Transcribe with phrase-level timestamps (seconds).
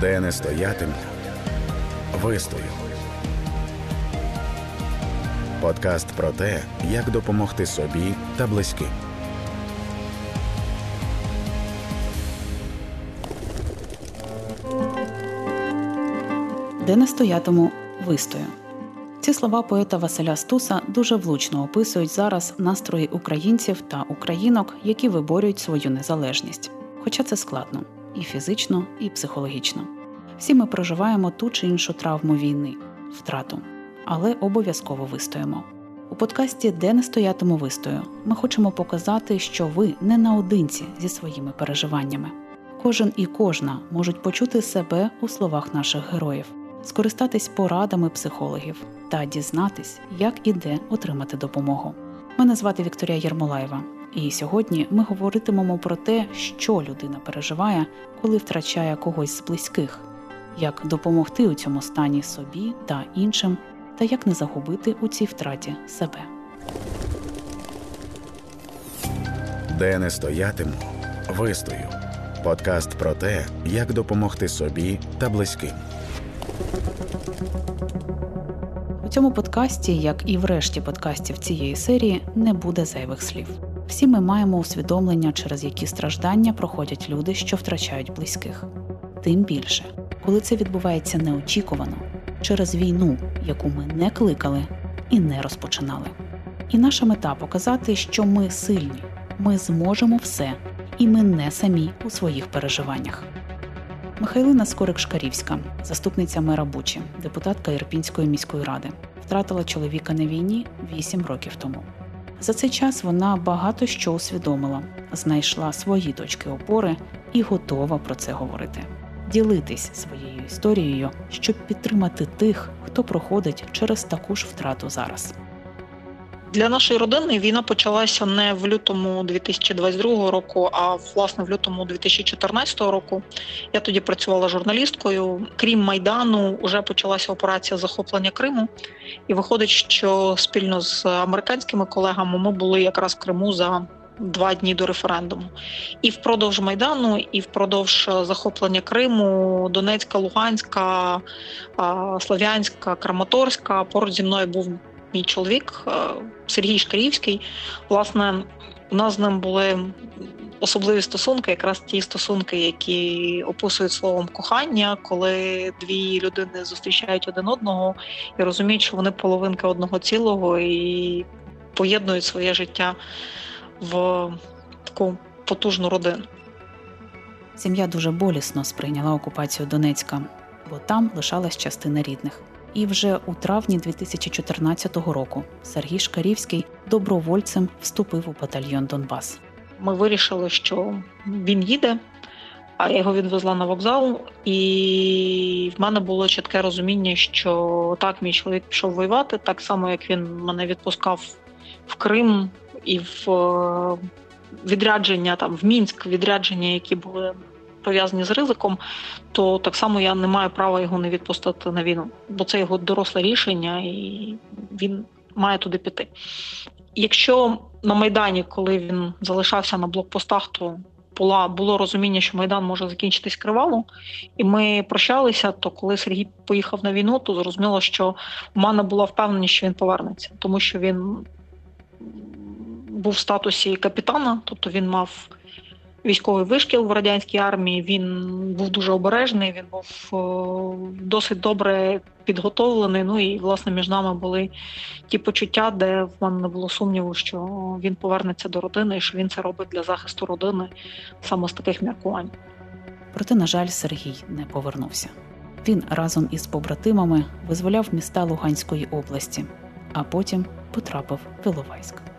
[0.00, 0.92] Де не стоятиму,
[2.22, 2.64] вистою.
[5.60, 8.86] Подкаст про те, як допомогти собі та близьким.
[16.86, 17.70] Де не стоятиму
[18.06, 18.46] вистою.
[19.20, 25.58] Ці слова поета Василя Стуса дуже влучно описують зараз настрої українців та українок, які виборюють
[25.58, 26.70] свою незалежність.
[27.04, 27.82] Хоча це складно
[28.14, 29.99] і фізично, і психологічно.
[30.40, 32.74] Всі ми проживаємо ту чи іншу травму війни,
[33.12, 33.58] втрату,
[34.04, 35.64] але обов'язково вистоїмо.
[36.10, 41.52] У подкасті Де не стоятиму вистою ми хочемо показати, що ви не наодинці зі своїми
[41.58, 42.30] переживаннями.
[42.82, 46.44] Кожен і кожна можуть почути себе у словах наших героїв,
[46.84, 48.76] скористатись порадами психологів
[49.08, 51.94] та дізнатись, як і де отримати допомогу.
[52.38, 53.82] Мене звати Вікторія Єрмолаєва,
[54.14, 57.86] і сьогодні ми говоритимемо про те, що людина переживає,
[58.22, 60.00] коли втрачає когось з близьких,
[60.58, 63.58] як допомогти у цьому стані собі та іншим,
[63.98, 66.18] та як не загубити у цій втраті себе.
[69.78, 70.72] Де не стоятиму,
[71.36, 71.84] вистою.
[72.44, 75.70] Подкаст про те, як допомогти собі та близьким.
[79.04, 83.46] У цьому подкасті, як і в решті подкастів цієї серії, не буде зайвих слів.
[83.88, 88.64] Всі ми маємо усвідомлення, через які страждання проходять люди, що втрачають близьких.
[89.22, 89.84] Тим більше,
[90.30, 91.96] коли це відбувається неочікувано
[92.40, 94.64] через війну, яку ми не кликали
[95.10, 96.06] і не розпочинали.
[96.68, 99.02] І наша мета показати, що ми сильні,
[99.38, 100.52] ми зможемо все,
[100.98, 103.24] і ми не самі у своїх переживаннях.
[104.20, 108.88] Михайлина Скорик-Шкарівська, заступниця мера Бучі, депутатка Ірпінської міської ради,
[109.26, 111.82] втратила чоловіка на війні 8 років тому.
[112.40, 116.96] За цей час вона багато що усвідомила, знайшла свої точки опори
[117.32, 118.82] і готова про це говорити,
[119.32, 125.34] ділитись своєю історією, щоб підтримати тих, хто проходить через таку ж втрату зараз.
[126.52, 132.80] Для нашої родини війна почалася не в лютому 2022 року, а власне в лютому 2014
[132.80, 133.22] року.
[133.72, 135.46] Я тоді працювала журналісткою.
[135.56, 138.68] Крім майдану, вже почалася операція захоплення Криму,
[139.28, 143.86] і виходить, що спільно з американськими колегами ми були якраз в Криму за.
[144.20, 145.42] Два дні до референдуму,
[146.02, 151.20] і впродовж майдану, і впродовж захоплення Криму, Донецька, Луганська,
[152.20, 153.84] Слов'янська, Краматорська.
[153.84, 154.68] Поруч зі мною був
[155.14, 155.90] мій чоловік е,
[156.46, 157.40] Сергій Шкарівський.
[157.88, 158.44] Власне,
[158.90, 159.78] у нас з ним були
[160.60, 167.94] особливі стосунки, якраз ті стосунки, які описують словом кохання, коли дві людини зустрічають один одного
[168.38, 171.24] і розуміють, що вони половинки одного цілого і
[171.74, 172.94] поєднують своє життя
[173.80, 174.28] в
[174.84, 176.22] таку потужну родину.
[177.56, 180.22] Сім'я дуже болісно сприйняла окупацію Донецька,
[180.70, 182.40] бо там лишалась частина рідних.
[182.74, 189.40] І вже у травні 2014 року Сергій Шкарівський добровольцем вступив у батальйон Донбас.
[189.80, 190.94] Ми вирішили, що
[191.26, 191.98] він їде,
[192.76, 198.32] а я його відвезла на вокзал, і в мене було чітке розуміння, що так, мій
[198.32, 201.20] чоловік пішов воювати, так само як він мене відпускав
[201.86, 202.50] в Крим
[202.84, 203.96] і в е,
[204.66, 207.32] відрядження там в Мінськ, відрядження, які були
[207.82, 208.78] пов'язані з ризиком,
[209.32, 212.78] то так само я не маю права його не відпустити на війну, бо це його
[212.78, 214.34] доросле рішення, і
[214.72, 215.04] він
[215.34, 216.06] має туди піти.
[216.94, 220.76] Якщо на Майдані, коли він залишався на блокпостах, то
[221.16, 223.84] була було розуміння, що Майдан може закінчитись криваво,
[224.36, 225.52] і ми прощалися.
[225.52, 228.14] То коли Сергій поїхав на війну, то зрозуміло, що
[228.54, 231.16] в мене була впевненість, що він повернеться, тому що він
[233.00, 235.28] був в статусі капітана, тобто він мав
[236.04, 237.82] військовий вишкіл в радянській армії.
[237.82, 238.26] Він
[238.58, 239.52] був дуже обережний.
[239.52, 240.14] Він був
[241.02, 243.04] досить добре підготовлений.
[243.04, 244.50] Ну і власне між нами були
[245.08, 247.38] ті почуття, де в мене не було сумніву, що
[247.82, 250.68] він повернеться до родини, і що він це робить для захисту родини
[251.22, 252.30] саме з таких міркувань.
[253.14, 255.08] Проте, на жаль, Сергій не повернувся.
[255.68, 259.44] Він разом із побратимами визволяв міста Луганської області,
[259.92, 262.09] а потім потрапив в Іловайськ.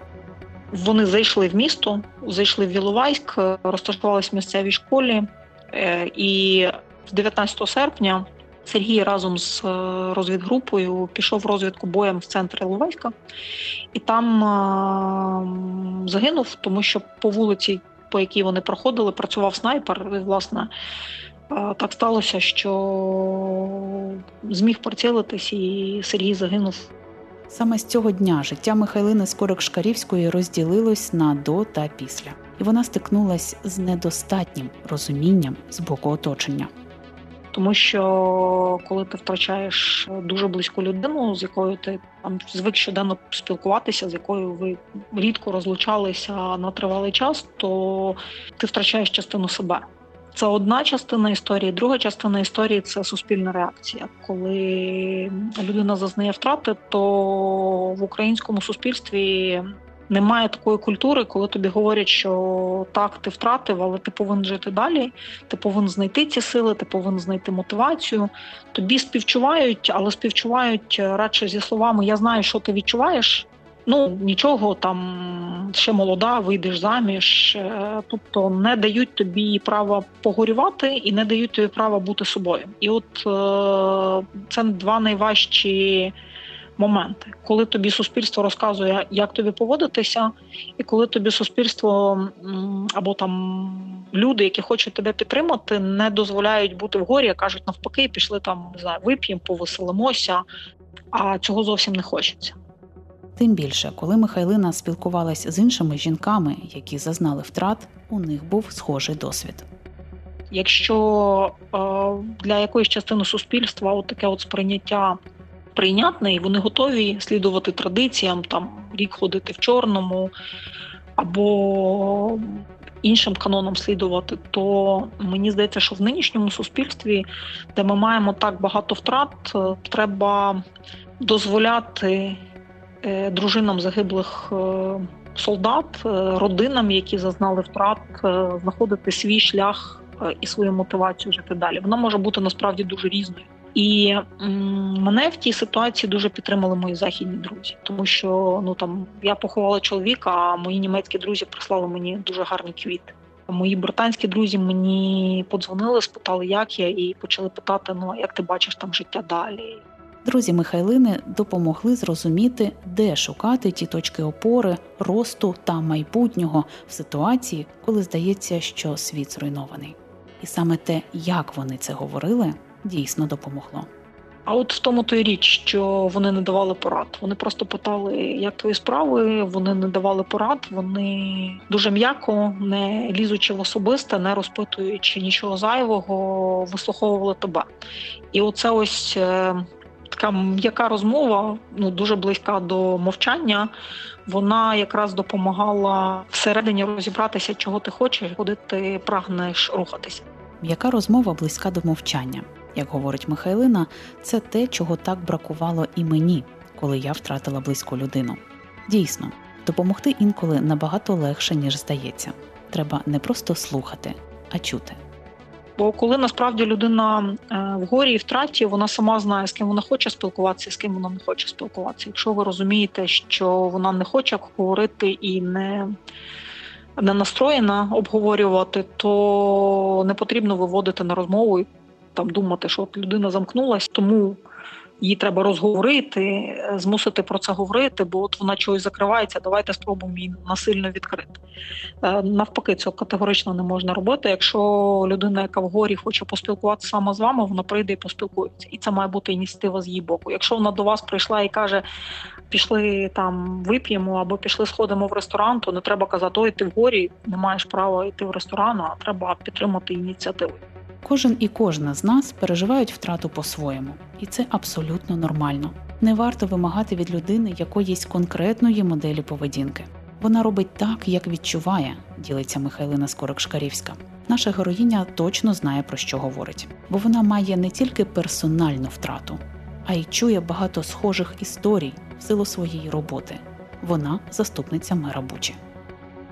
[0.72, 5.24] Вони зайшли в місто, зайшли в Віловайськ, розташувалися в місцевій школі,
[5.74, 6.68] е, і
[7.12, 8.26] 19 серпня
[8.66, 9.68] Сергій разом з е,
[10.14, 13.12] розвідгрупою пішов розвідку боєм в центр Іловайська
[13.94, 17.80] і там е, загинув, тому що по вулиці,
[18.12, 20.08] по якій вони проходили, працював снайпер.
[20.16, 20.68] І, власне,
[21.78, 22.72] так сталося, що
[24.50, 26.76] зміг прицілитись, і Сергій загинув.
[27.52, 32.32] Саме з цього дня життя Михайлини Скорик-Шкарівської розділилось на до та після,
[32.62, 36.68] і вона стикнулась з недостатнім розумінням з боку оточення.
[37.52, 44.10] Тому що коли ти втрачаєш дуже близьку людину, з якою ти там звик щоденно спілкуватися,
[44.10, 44.78] з якою ви
[45.14, 48.16] рідко розлучалися на тривалий час, то
[48.58, 49.80] ти втрачаєш частину себе.
[50.36, 51.72] Це одна частина історії.
[51.72, 54.08] Друга частина історії це суспільна реакція.
[54.28, 55.32] Коли
[55.64, 57.02] людина зазнає втрати, то
[57.98, 59.62] в українському суспільстві
[60.12, 65.12] немає такої культури, коли тобі говорять, що так, ти втратив, але ти повинен жити далі.
[65.48, 68.30] Ти повинен знайти ці сили, ти повинен знайти мотивацію.
[68.72, 73.48] Тобі співчувають, але співчувають радше зі словами Я знаю, що ти відчуваєш.
[73.92, 81.12] Ну нічого там ще молода, вийдеш заміж, е, тобто не дають тобі права погорювати і
[81.12, 82.64] не дають тобі права бути собою.
[82.80, 86.14] І от е, це два найважчі
[86.78, 90.32] моменти, коли тобі суспільство розказує, як тобі поводитися,
[90.78, 92.20] і коли тобі суспільство
[92.94, 98.40] або там люди, які хочуть тебе підтримати, не дозволяють бути в горі, кажуть навпаки, пішли
[98.40, 100.42] там не знаю, вип'ємо, повеселимося,
[101.12, 102.54] а цього зовсім не хочеться.
[103.42, 109.16] Тим більше, коли Михайлина спілкувалась з іншими жінками, які зазнали втрат, у них був схожий
[109.16, 109.66] досвід.
[110.52, 111.78] Якщо е,
[112.44, 115.18] для якоїсь частини суспільства от таке от сприйняття
[115.74, 120.30] прийнятне, і вони готові слідувати традиціям, там рік ходити в чорному
[121.16, 122.40] або
[123.02, 127.26] іншим канонам слідувати, то мені здається, що в нинішньому суспільстві,
[127.76, 129.54] де ми маємо так багато втрат,
[129.90, 130.64] треба
[131.20, 132.36] дозволяти е,
[133.32, 134.50] дружинам загиблих.
[134.52, 135.00] Е,
[135.36, 136.10] солдат, е,
[136.40, 137.98] родинам, які зазнали втрат,
[138.62, 140.02] знаходити свій шлях
[140.42, 141.80] і свою мотивацію жити далі.
[141.80, 143.46] Вона може бути насправді дуже різною.
[143.74, 144.16] І
[145.00, 149.80] мене в тій ситуації дуже підтримали мої західні друзі, тому що ну там я поховала
[149.80, 153.14] чоловіка, а мої німецькі друзі прислали мені дуже гарні квіти.
[153.48, 158.76] Мої британські друзі мені подзвонили, спитали, як я, і почали питати: ну як ти бачиш
[158.76, 159.78] там життя далі.
[160.26, 168.04] Друзі Михайлини допомогли зрозуміти, де шукати ті точки опори, росту та майбутнього в ситуації, коли
[168.04, 169.96] здається, що світ зруйнований.
[170.44, 172.54] І саме те, як вони це говорили,
[172.84, 173.86] дійсно допомогло.
[174.46, 177.18] А от в тому то й річ, що вони не давали порад.
[177.22, 179.44] Вони просто питали, як твої справи.
[179.44, 180.68] Вони не давали порад.
[180.72, 187.64] Вони дуже м'яко, не лізучи в особисте, не розпитуючи нічого зайвого, вислуховували тебе.
[188.32, 189.56] І оце ось е,
[190.22, 193.70] така м'яка розмова, ну дуже близька до мовчання.
[194.28, 200.22] Вона якраз допомагала всередині розібратися, чого ти хочеш, куди ти прагнеш рухатися.
[200.62, 202.42] М'яка розмова близька до мовчання
[202.76, 203.86] як говорить Михайлина,
[204.22, 206.44] це те, чого так бракувало і мені,
[206.80, 208.38] коли я втратила близьку людину.
[208.90, 209.32] Дійсно,
[209.68, 212.32] допомогти інколи набагато легше, ніж здається.
[212.70, 214.14] Треба не просто слухати,
[214.52, 214.94] а чути.
[215.78, 219.82] Бо коли насправді людина е, в горі і втраті, вона сама знає, з ким вона
[219.82, 222.10] хоче спілкуватися, з ким вона не хоче спілкуватися.
[222.10, 225.88] Якщо ви розумієте, що вона не хоче говорити і не
[227.02, 231.66] не настроєна обговорювати, то не потрібно виводити на розмову
[232.14, 234.36] там думати, що от людина замкнулась, тому
[235.02, 239.40] її треба розговорити, змусити про це говорити, бо от вона чогось закривається.
[239.40, 241.40] Давайте спробуємо її насильно відкрити.
[242.04, 244.30] Е, навпаки, цього категорично не можна робити.
[244.30, 244.60] Якщо
[245.08, 248.92] людина, яка в горі хоче поспілкуватися саме з вами, вона прийде і поспілкується, і це
[248.92, 250.32] має бути ініціатива з її боку.
[250.32, 251.84] Якщо вона до вас прийшла і каже.
[252.50, 256.72] Пішли там, вип'ємо або пішли, сходимо в ресторан, то не треба казати, ой, ти в
[256.76, 260.54] горі, не маєш права йти в ресторан, а треба підтримати ініціативу.
[261.04, 265.72] Кожен і кожна з нас переживають втрату по-своєму, і це абсолютно нормально.
[266.02, 269.84] Не варто вимагати від людини якоїсь конкретної моделі поведінки.
[270.22, 273.92] Вона робить так, як відчуває, ділиться Михайлина Скорик-Шкарівська.
[274.28, 279.38] Наша героїня точно знає про що говорить, бо вона має не тільки персональну втрату,
[279.86, 283.36] а й чує багато схожих історій в силу своєї роботи.
[283.82, 285.56] Вона заступниця мера Бучі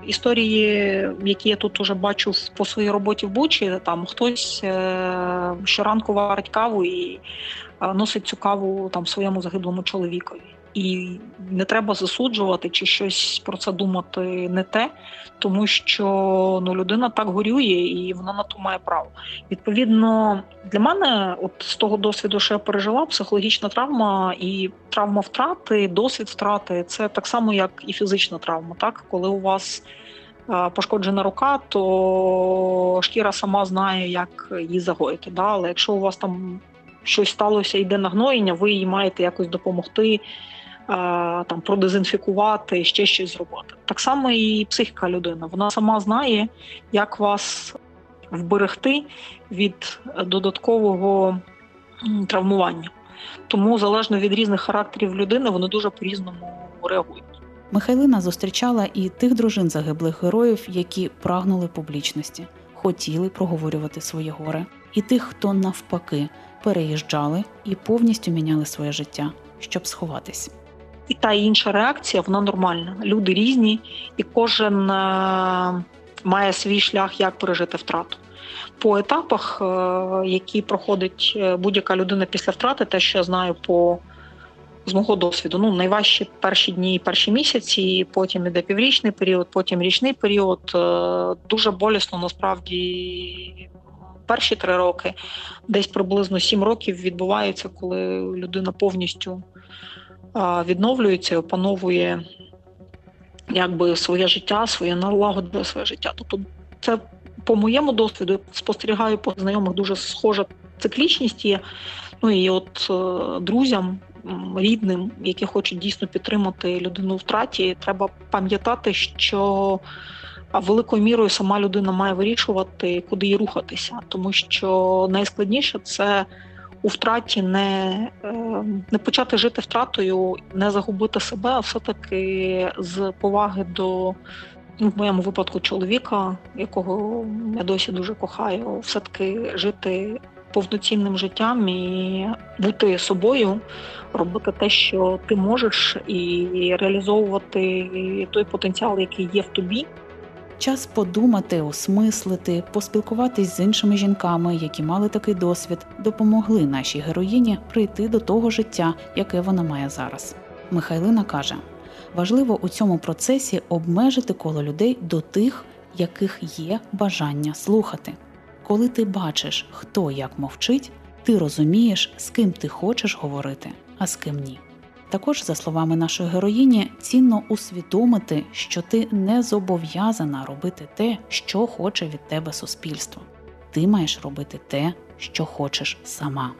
[0.06, 6.12] історії, які я тут уже бачу по своїй роботі в Бучі, там хтось е, щоранку
[6.12, 7.20] варить каву і
[7.82, 10.40] е, носить цю каву там своєму загиблому чоловікові.
[10.74, 11.10] І
[11.50, 14.90] не треба засуджувати чи щось про це думати не те,
[15.38, 16.04] тому що
[16.62, 19.06] ну людина так горює і вона на то має право.
[19.50, 25.88] Відповідно, для мене, от з того досвіду, що я пережила, психологічна травма і травма втрати,
[25.88, 28.76] досвід втрати це так само, як і фізична травма.
[28.78, 29.82] Так, коли у вас
[30.74, 35.30] пошкоджена рука, то шкіра сама знає, як її загоїти.
[35.30, 35.42] Да?
[35.42, 36.60] Але якщо у вас там
[37.02, 40.20] щось сталося, йде нагноєння, ви їй маєте якось допомогти.
[41.46, 43.74] Там продезінфікувати, ще щось зробити.
[43.84, 45.46] Так само і психіка людини.
[45.50, 46.48] Вона сама знає,
[46.92, 47.74] як вас
[48.30, 49.04] вберегти
[49.52, 51.38] від додаткового
[52.26, 52.90] травмування.
[53.46, 57.24] Тому залежно від різних характерів людини, вони дуже по різному реагують.
[57.72, 65.02] Михайлина зустрічала і тих дружин загиблих героїв, які прагнули публічності, хотіли проговорювати своє горе, і
[65.02, 66.28] тих, хто навпаки
[66.64, 70.50] переїжджали і повністю міняли своє життя, щоб сховатись.
[71.10, 72.96] І та і інша реакція вона нормальна.
[73.04, 73.80] Люди різні,
[74.16, 75.84] і кожен е,
[76.24, 78.16] має свій шлях, як пережити втрату.
[78.78, 83.98] По етапах, е, які проходить е, будь-яка людина після втрати, те, що я знаю по
[84.86, 85.58] з мого досвіду.
[85.58, 90.60] Ну, найважчі перші дні, перші місяці, потім іде піврічний період, потім річний період.
[91.48, 93.68] Дуже болісно насправді.
[94.26, 95.14] Перші три роки,
[95.68, 99.42] десь приблизно сім років відбувається, коли людина повністю
[100.36, 102.22] відновлюється, опановує
[103.48, 106.12] якби своє життя, своє налагоджує своє життя.
[106.16, 106.40] Тобто,
[106.80, 106.98] це
[107.44, 110.44] по моєму досвіду спостерігаю по знайомих дуже схожа
[110.78, 111.60] циклічність є.
[112.22, 113.98] Ну і от е, друзям,
[114.56, 119.80] рідним, які хочуть дійсно підтримати людину в втраті, треба пам'ятати, що
[120.52, 126.26] великою мірою сама людина має вирішувати, куди їй рухатися, тому що найскладніше це
[126.82, 128.32] у втраті не е,
[128.90, 134.14] не почати жити втратою, не загубити себе, а все-таки з поваги до
[134.78, 140.20] ну, в моєму випадку чоловіка, якого я досі дуже кохаю, все-таки жити
[140.52, 143.60] повноцінним життям і бути собою,
[144.12, 147.88] робити те, що ти можеш, і реалізовувати
[148.30, 149.86] той потенціал, який є в тобі.
[150.60, 158.08] Час подумати, осмислити, поспілкуватись з іншими жінками, які мали такий досвід, допомогли нашій героїні прийти
[158.08, 160.34] до того життя, яке вона має зараз.
[160.70, 161.54] Михайлина каже:
[162.14, 165.64] важливо у цьому процесі обмежити коло людей до тих,
[165.96, 168.12] яких є бажання слухати.
[168.66, 174.16] Коли ти бачиш, хто як мовчить, ти розумієш, з ким ти хочеш говорити, а з
[174.16, 174.58] ким ні.
[175.10, 182.06] Також, за словами нашої героїні, цінно усвідомити, що ти не зобов'язана робити те, що хоче
[182.06, 183.22] від тебе суспільство.
[183.70, 186.52] Ти маєш робити те, що хочеш сама.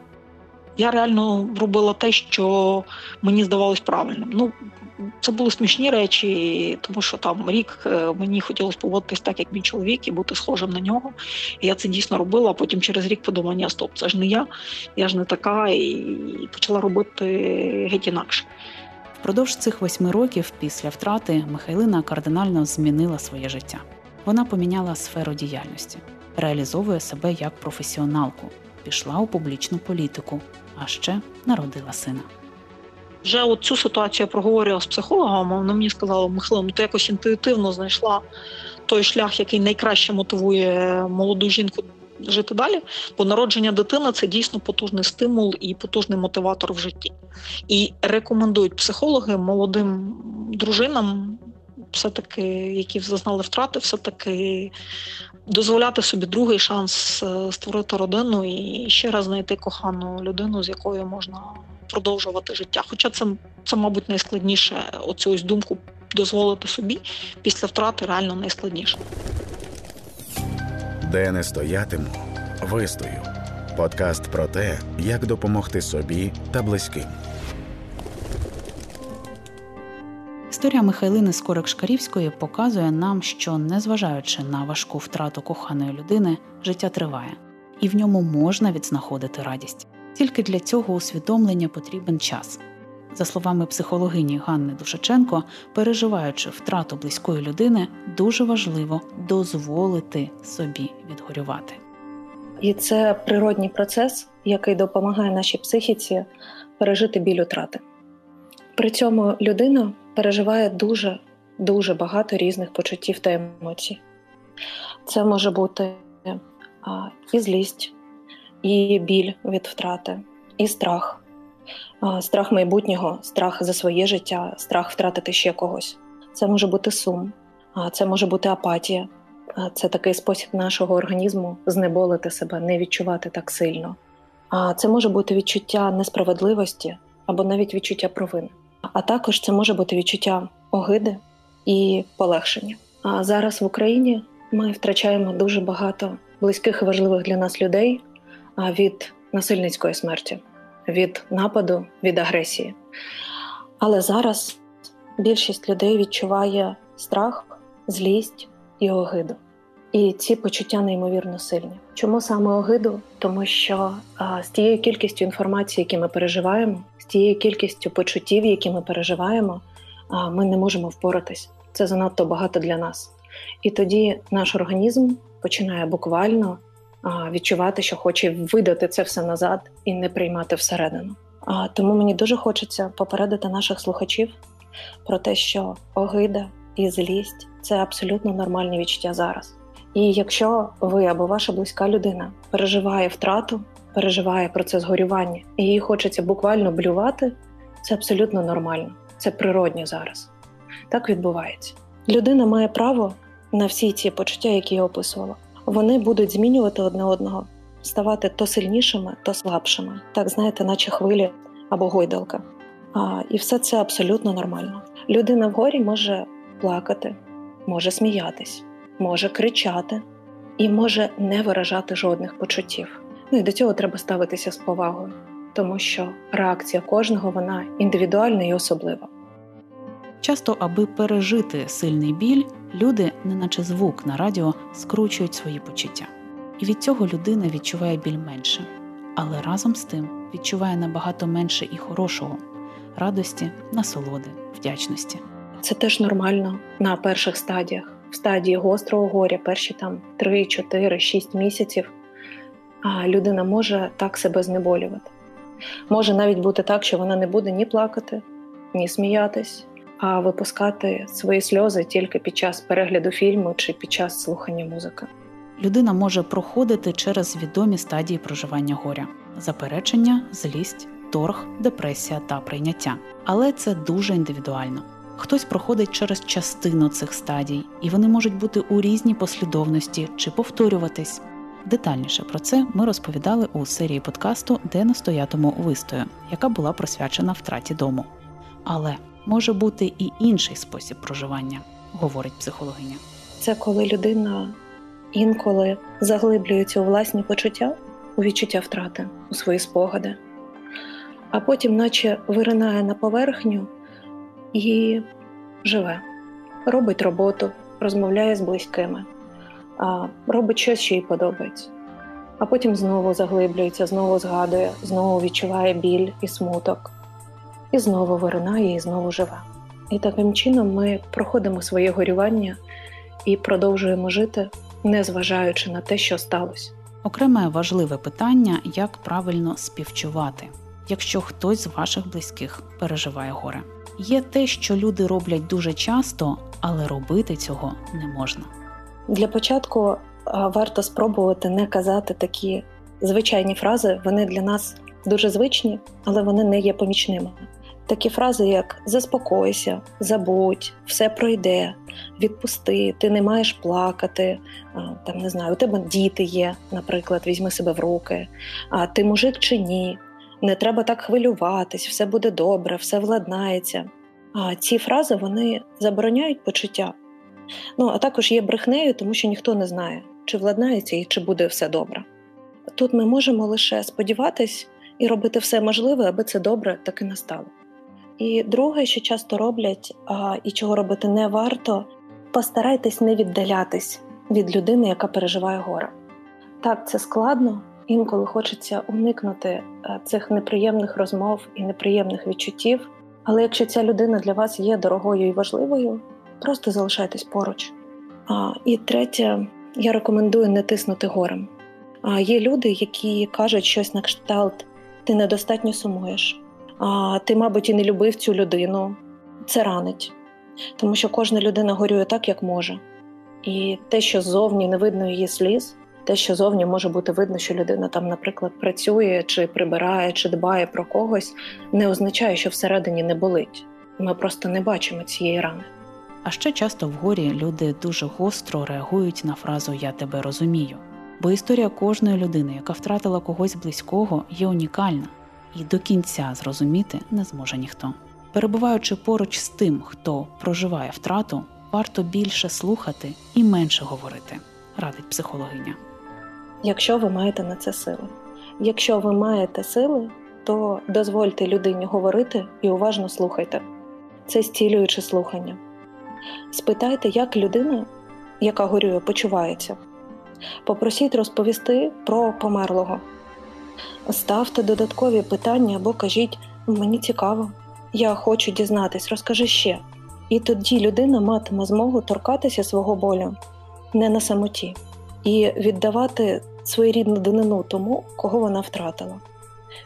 [0.77, 2.83] Я реально робила те, що
[3.21, 4.29] мені здавалось правильним.
[4.33, 4.51] Ну
[5.21, 9.61] це були смішні речі, тому що там рік е, мені хотілося поводитись так, як мій
[9.61, 11.11] чоловік, і бути схожим на нього.
[11.59, 12.51] І Я це дійсно робила.
[12.51, 14.47] а Потім через рік подумала, ні, стоп, це ж не я,
[14.95, 17.25] я ж не така, і почала робити
[17.91, 18.45] геть інакше.
[19.19, 23.77] Впродовж цих восьми років після втрати Михайлина кардинально змінила своє життя.
[24.25, 25.97] Вона поміняла сферу діяльності,
[26.37, 28.47] реалізовує себе як професіоналку,
[28.83, 30.41] пішла у публічну політику,
[30.77, 32.40] а ще народила сина.
[33.23, 37.09] Вже от цю ситуацію я проговорювала з психологом, вона мені сказала, Михайло, ну ти якось
[37.09, 38.21] інтуїтивно знайшла
[38.85, 41.83] той шлях, який найкраще мотивує молоду жінку
[42.27, 42.81] жити далі.
[43.17, 47.11] Бо народження дитини це дійсно потужний стимул і потужний мотиватор в житті.
[47.67, 50.17] І рекомендують психологи молодим
[50.53, 51.39] дружинам,
[51.91, 52.41] все-таки,
[52.73, 54.71] які зазнали втрати, все-таки
[55.47, 61.05] дозволяти собі другий шанс е, створити родину і ще раз знайти кохану людину, з якою
[61.05, 61.41] можна
[61.89, 62.83] продовжувати життя.
[62.87, 63.25] Хоча це,
[63.63, 65.77] це мабуть, найскладніше оцю ось думку
[66.15, 66.99] дозволити собі
[67.41, 68.97] після втрати реально найскладніше.
[71.11, 72.07] Де не стоятиму,
[72.61, 73.21] вистою.
[73.77, 77.05] Подкаст про те, як допомогти собі та близьким.
[80.61, 87.33] Історія Михайлини Скорик Шкарівської показує нам, що, незважаючи на важку втрату коханої людини, життя триває,
[87.79, 89.87] і в ньому можна відзнаходити радість.
[90.13, 92.59] Тільки для цього усвідомлення потрібен час.
[93.15, 97.87] За словами психологині Ганни Душаченко, переживаючи втрату близької людини,
[98.17, 101.73] дуже важливо дозволити собі відгорювати.
[102.61, 106.25] І це природній процес, який допомагає нашій психіці
[106.77, 107.79] пережити біль утрати.
[108.75, 111.19] При цьому людина переживає дуже
[111.57, 113.99] дуже багато різних почуттів та емоцій.
[115.05, 115.91] Це може бути
[117.33, 117.93] і злість,
[118.61, 120.19] і біль від втрати,
[120.57, 121.23] і страх,
[122.21, 125.97] страх майбутнього, страх за своє життя, страх втратити ще когось.
[126.33, 127.33] Це може бути сум,
[127.91, 129.07] це може бути апатія.
[129.73, 133.95] Це такий спосіб нашого організму знеболити себе, не відчувати так сильно.
[134.77, 138.49] Це може бути відчуття несправедливості або навіть відчуття провини.
[138.93, 141.17] А також це може бути відчуття огиди
[141.65, 142.75] і полегшення.
[143.03, 148.01] А зараз в Україні ми втрачаємо дуже багато близьких і важливих для нас людей
[148.57, 150.39] від насильницької смерті,
[150.87, 152.73] від нападу, від агресії.
[153.79, 154.59] Але зараз
[155.17, 157.45] більшість людей відчуває страх,
[157.87, 158.47] злість
[158.79, 159.35] і огиду.
[159.91, 161.71] І ці почуття неймовірно сильні.
[161.93, 162.99] Чому саме огиду?
[163.19, 168.81] Тому що а, з тією кількістю інформації, які ми переживаємо, тією кількістю почуттів, які ми
[168.81, 169.61] переживаємо,
[170.31, 171.49] ми не можемо впоратись.
[171.73, 173.11] Це занадто багато для нас.
[173.61, 175.09] І тоді наш організм
[175.41, 176.57] починає буквально
[177.31, 181.15] відчувати, що хоче видати це все назад і не приймати всередину.
[181.73, 184.29] Тому мені дуже хочеться попередити наших слухачів
[185.05, 189.55] про те, що огида і злість це абсолютно нормальні відчуття зараз.
[189.93, 193.61] І якщо ви або ваша близька людина переживає втрату,
[193.93, 197.31] переживає процес горювання, і їй хочеться буквально блювати,
[197.81, 200.29] це абсолютно нормально, це природньо зараз.
[200.89, 201.73] Так відбувається.
[202.09, 203.13] Людина має право
[203.51, 205.35] на всі ці почуття, які я описувала.
[205.65, 207.45] Вони будуть змінювати одне одного,
[207.81, 210.01] ставати то сильнішими, то слабшими.
[210.11, 211.29] Так знаєте, наче хвилі
[211.69, 212.41] або гойдалка.
[212.93, 214.81] А, І все це абсолютно нормально.
[215.09, 216.25] Людина в горі може
[216.61, 217.15] плакати,
[217.67, 218.63] може сміятись
[219.01, 220.01] може кричати
[220.57, 223.01] і може не виражати жодних почуттів.
[223.31, 225.13] Ну і до цього треба ставитися з повагою,
[225.53, 229.07] тому що реакція кожного вона індивідуальна і особлива.
[230.21, 232.43] Часто, аби пережити сильний біль,
[232.75, 236.05] люди, неначе звук на радіо, скручують свої почуття.
[236.59, 238.65] І від цього людина відчуває біль менше,
[239.15, 242.37] але разом з тим відчуває набагато менше і хорошого
[242.97, 245.19] радості, насолоди, вдячності.
[245.61, 251.33] Це теж нормально на перших стадіях в стадії гострого горя, перші там 3, 4, 6
[251.33, 251.91] місяців,
[253.07, 255.11] людина може так себе знеболювати.
[255.89, 258.21] Може навіть бути так, що вона не буде ні плакати,
[258.73, 259.65] ні сміятись,
[259.97, 265.05] а випускати свої сльози тільки під час перегляду фільму чи під час слухання музики.
[265.63, 269.07] Людина може проходити через відомі стадії проживання горя:
[269.37, 272.95] заперечення, злість, торг, депресія та прийняття.
[273.25, 274.81] Але це дуже індивідуально.
[275.17, 281.21] Хтось проходить через частину цих стадій, і вони можуть бути у різній послідовності чи повторюватись.
[281.65, 287.73] Детальніше про це ми розповідали у серії подкасту Де настоятиму вистою, яка була присвячена втраті
[287.73, 288.05] дому.
[288.63, 288.95] Але
[289.25, 291.59] може бути і інший спосіб проживання,
[291.93, 292.95] говорить психологиня.
[293.39, 294.53] Це коли людина
[295.11, 297.75] інколи заглиблюється у власні почуття,
[298.15, 300.15] у відчуття втрати, у свої спогади,
[301.31, 303.67] а потім, наче виринає на поверхню
[304.53, 305.01] і
[305.65, 306.01] живе,
[306.65, 309.05] робить роботу, розмовляє з близькими,
[310.27, 311.69] робить щось, що їй подобається.
[312.39, 316.91] А потім знову заглиблюється, знову згадує, знову відчуває біль і смуток,
[317.71, 319.41] і знову виринає, і знову живе.
[319.89, 322.57] І таким чином ми проходимо своє горювання
[323.25, 324.49] і продовжуємо жити,
[324.83, 326.71] незважаючи на те, що сталося.
[327.03, 330.47] Окреме важливе питання, як правильно співчувати,
[330.89, 333.61] якщо хтось з ваших близьких переживає горе.
[333.99, 338.60] Є те, що люди роблять дуже часто, але робити цього не можна.
[339.11, 339.95] Для початку
[340.25, 342.63] варто спробувати не казати такі
[343.01, 344.01] звичайні фрази.
[344.05, 347.29] Вони для нас дуже звичні, але вони не є помічними.
[347.85, 351.75] Такі фрази, як заспокойся, забудь, все пройде,
[352.21, 354.39] відпусти, ти не маєш плакати,
[355.05, 358.27] там не знаю, у тебе діти є, наприклад, візьми себе в руки,
[358.69, 359.97] а ти мужик чи ні,
[360.41, 363.85] не треба так хвилюватись, все буде добре, все владнається.
[364.33, 366.93] А ці фрази вони забороняють почуття.
[367.77, 371.47] Ну, а також є брехнею, тому що ніхто не знає, чи владнається і чи буде
[371.47, 372.03] все добре.
[372.75, 374.67] Тут ми можемо лише сподіватись
[374.99, 377.45] і робити все можливе, аби це добре таки настало.
[378.17, 379.95] І друге, що часто роблять,
[380.43, 381.85] і чого робити не варто,
[382.31, 384.01] постарайтесь не віддалятись
[384.31, 385.89] від людини, яка переживає горе.
[386.63, 389.63] Так, це складно, інколи хочеться уникнути е,
[390.03, 392.89] цих неприємних розмов і неприємних відчуттів.
[393.23, 396.01] Але якщо ця людина для вас є дорогою і важливою,
[396.41, 397.73] просто залишайтесь поруч.
[398.27, 401.47] А, І третє, я рекомендую не тиснути горем.
[402.01, 404.65] А Є люди, які кажуть щось на кшталт:
[405.03, 406.41] ти недостатньо сумуєш,
[406.79, 408.95] а ти, мабуть, і не любив цю людину.
[409.45, 410.11] Це ранить,
[410.75, 412.79] тому що кожна людина горює так, як може.
[413.43, 417.53] І те, що ззовні не видно її сліз, те, що зовні може бути видно, що
[417.53, 421.33] людина там, наприклад, працює, чи прибирає, чи дбає про когось,
[421.71, 423.65] не означає, що всередині не болить.
[423.99, 425.63] Ми просто не бачимо цієї рани.
[426.23, 430.77] А ще часто в горі люди дуже гостро реагують на фразу Я тебе розумію.
[431.21, 435.07] Бо історія кожної людини, яка втратила когось близького, є унікальна
[435.55, 437.93] і до кінця зрозуміти не зможе ніхто.
[438.33, 444.37] Перебуваючи поруч з тим, хто проживає втрату, варто більше слухати і менше говорити,
[444.77, 445.75] радить психологиня
[446.63, 448.07] якщо ви маєте на це сили.
[448.59, 450.09] Якщо ви маєте сили,
[450.43, 453.61] то дозвольте людині говорити і уважно слухайте.
[454.27, 455.57] Це стілююче слухання.
[456.51, 457.85] Спитайте, як людина
[458.41, 459.77] яка горює, почувається.
[460.63, 462.99] Попросіть розповісти про померлого.
[464.09, 467.51] Ставте додаткові питання або кажіть: мені цікаво,
[467.93, 469.79] я хочу дізнатись, розкажи ще.
[470.29, 473.35] І тоді людина матиме змогу торкатися свого болю
[473.93, 474.75] не на самоті
[475.23, 479.15] і віддавати своєрідну данину тому, кого вона втратила.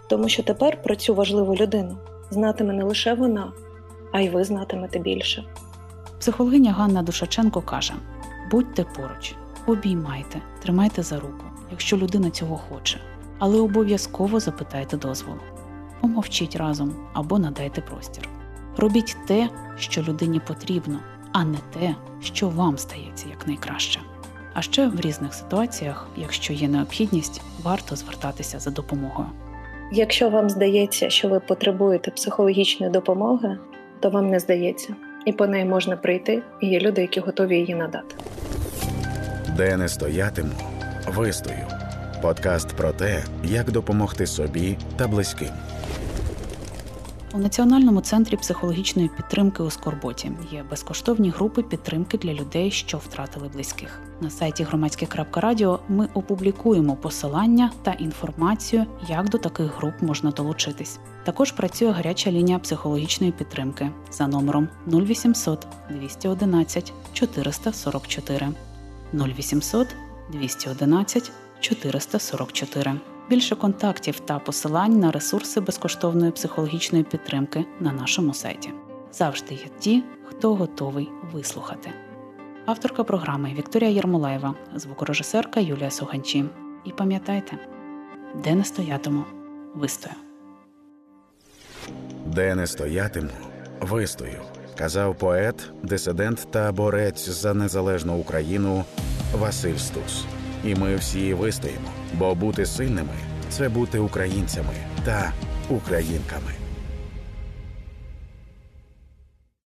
[0.07, 1.97] Тому що тепер про цю важливу людину
[2.31, 3.51] знатиме не лише вона,
[4.11, 5.45] а й ви знатимете більше.
[6.19, 7.93] Психологиня Ганна Душаченко каже:
[8.51, 9.36] будьте поруч,
[9.67, 12.99] обіймайте, тримайте за руку, якщо людина цього хоче,
[13.39, 15.39] але обов'язково запитайте дозволу.
[16.01, 18.30] Помовчіть разом або надайте простір.
[18.78, 20.99] Робіть те, що людині потрібно,
[21.32, 23.99] а не те, що вам стається якнайкраще.
[24.54, 29.28] А ще в різних ситуаціях, якщо є необхідність, варто звертатися за допомогою.
[29.91, 33.58] Якщо вам здається, що ви потребуєте психологічної допомоги,
[33.99, 37.75] то вам не здається, і по неї можна прийти, і є люди, які готові її
[37.75, 38.15] надати.
[39.57, 40.51] Де не стоятиму,
[41.07, 41.67] вистою.
[42.21, 45.49] Подкаст про те, як допомогти собі та близьким.
[47.35, 53.47] У Національному центрі психологічної підтримки у Скорботі є безкоштовні групи підтримки для людей, що втратили
[53.47, 54.01] близьких.
[54.21, 60.99] На сайті громадське.радіо ми опублікуємо посилання та інформацію, як до таких груп можна долучитись.
[61.23, 68.49] Також працює гаряча лінія психологічної підтримки за номером 0800 211 444
[69.13, 69.87] 0800
[70.31, 72.93] 211 444.
[73.29, 78.69] Більше контактів та посилань на ресурси безкоштовної психологічної підтримки на нашому сайті.
[79.11, 81.89] Завжди є ті, хто готовий вислухати.
[82.65, 86.45] Авторка програми Вікторія Єрмолаєва, звукорежисерка Юлія Суганчі.
[86.85, 87.57] І пам'ятайте,
[88.43, 89.23] де не стоятиму,
[89.75, 90.15] вистою.
[92.25, 93.29] Де не стоятиму,
[93.81, 94.41] вистою,
[94.77, 98.83] казав поет, дисидент та борець за незалежну Україну
[99.33, 100.25] Василь Стус.
[100.65, 103.13] І ми всі вистоїмо, бо бути сильними
[103.49, 104.73] це бути українцями
[105.06, 105.34] та
[105.69, 106.64] українками.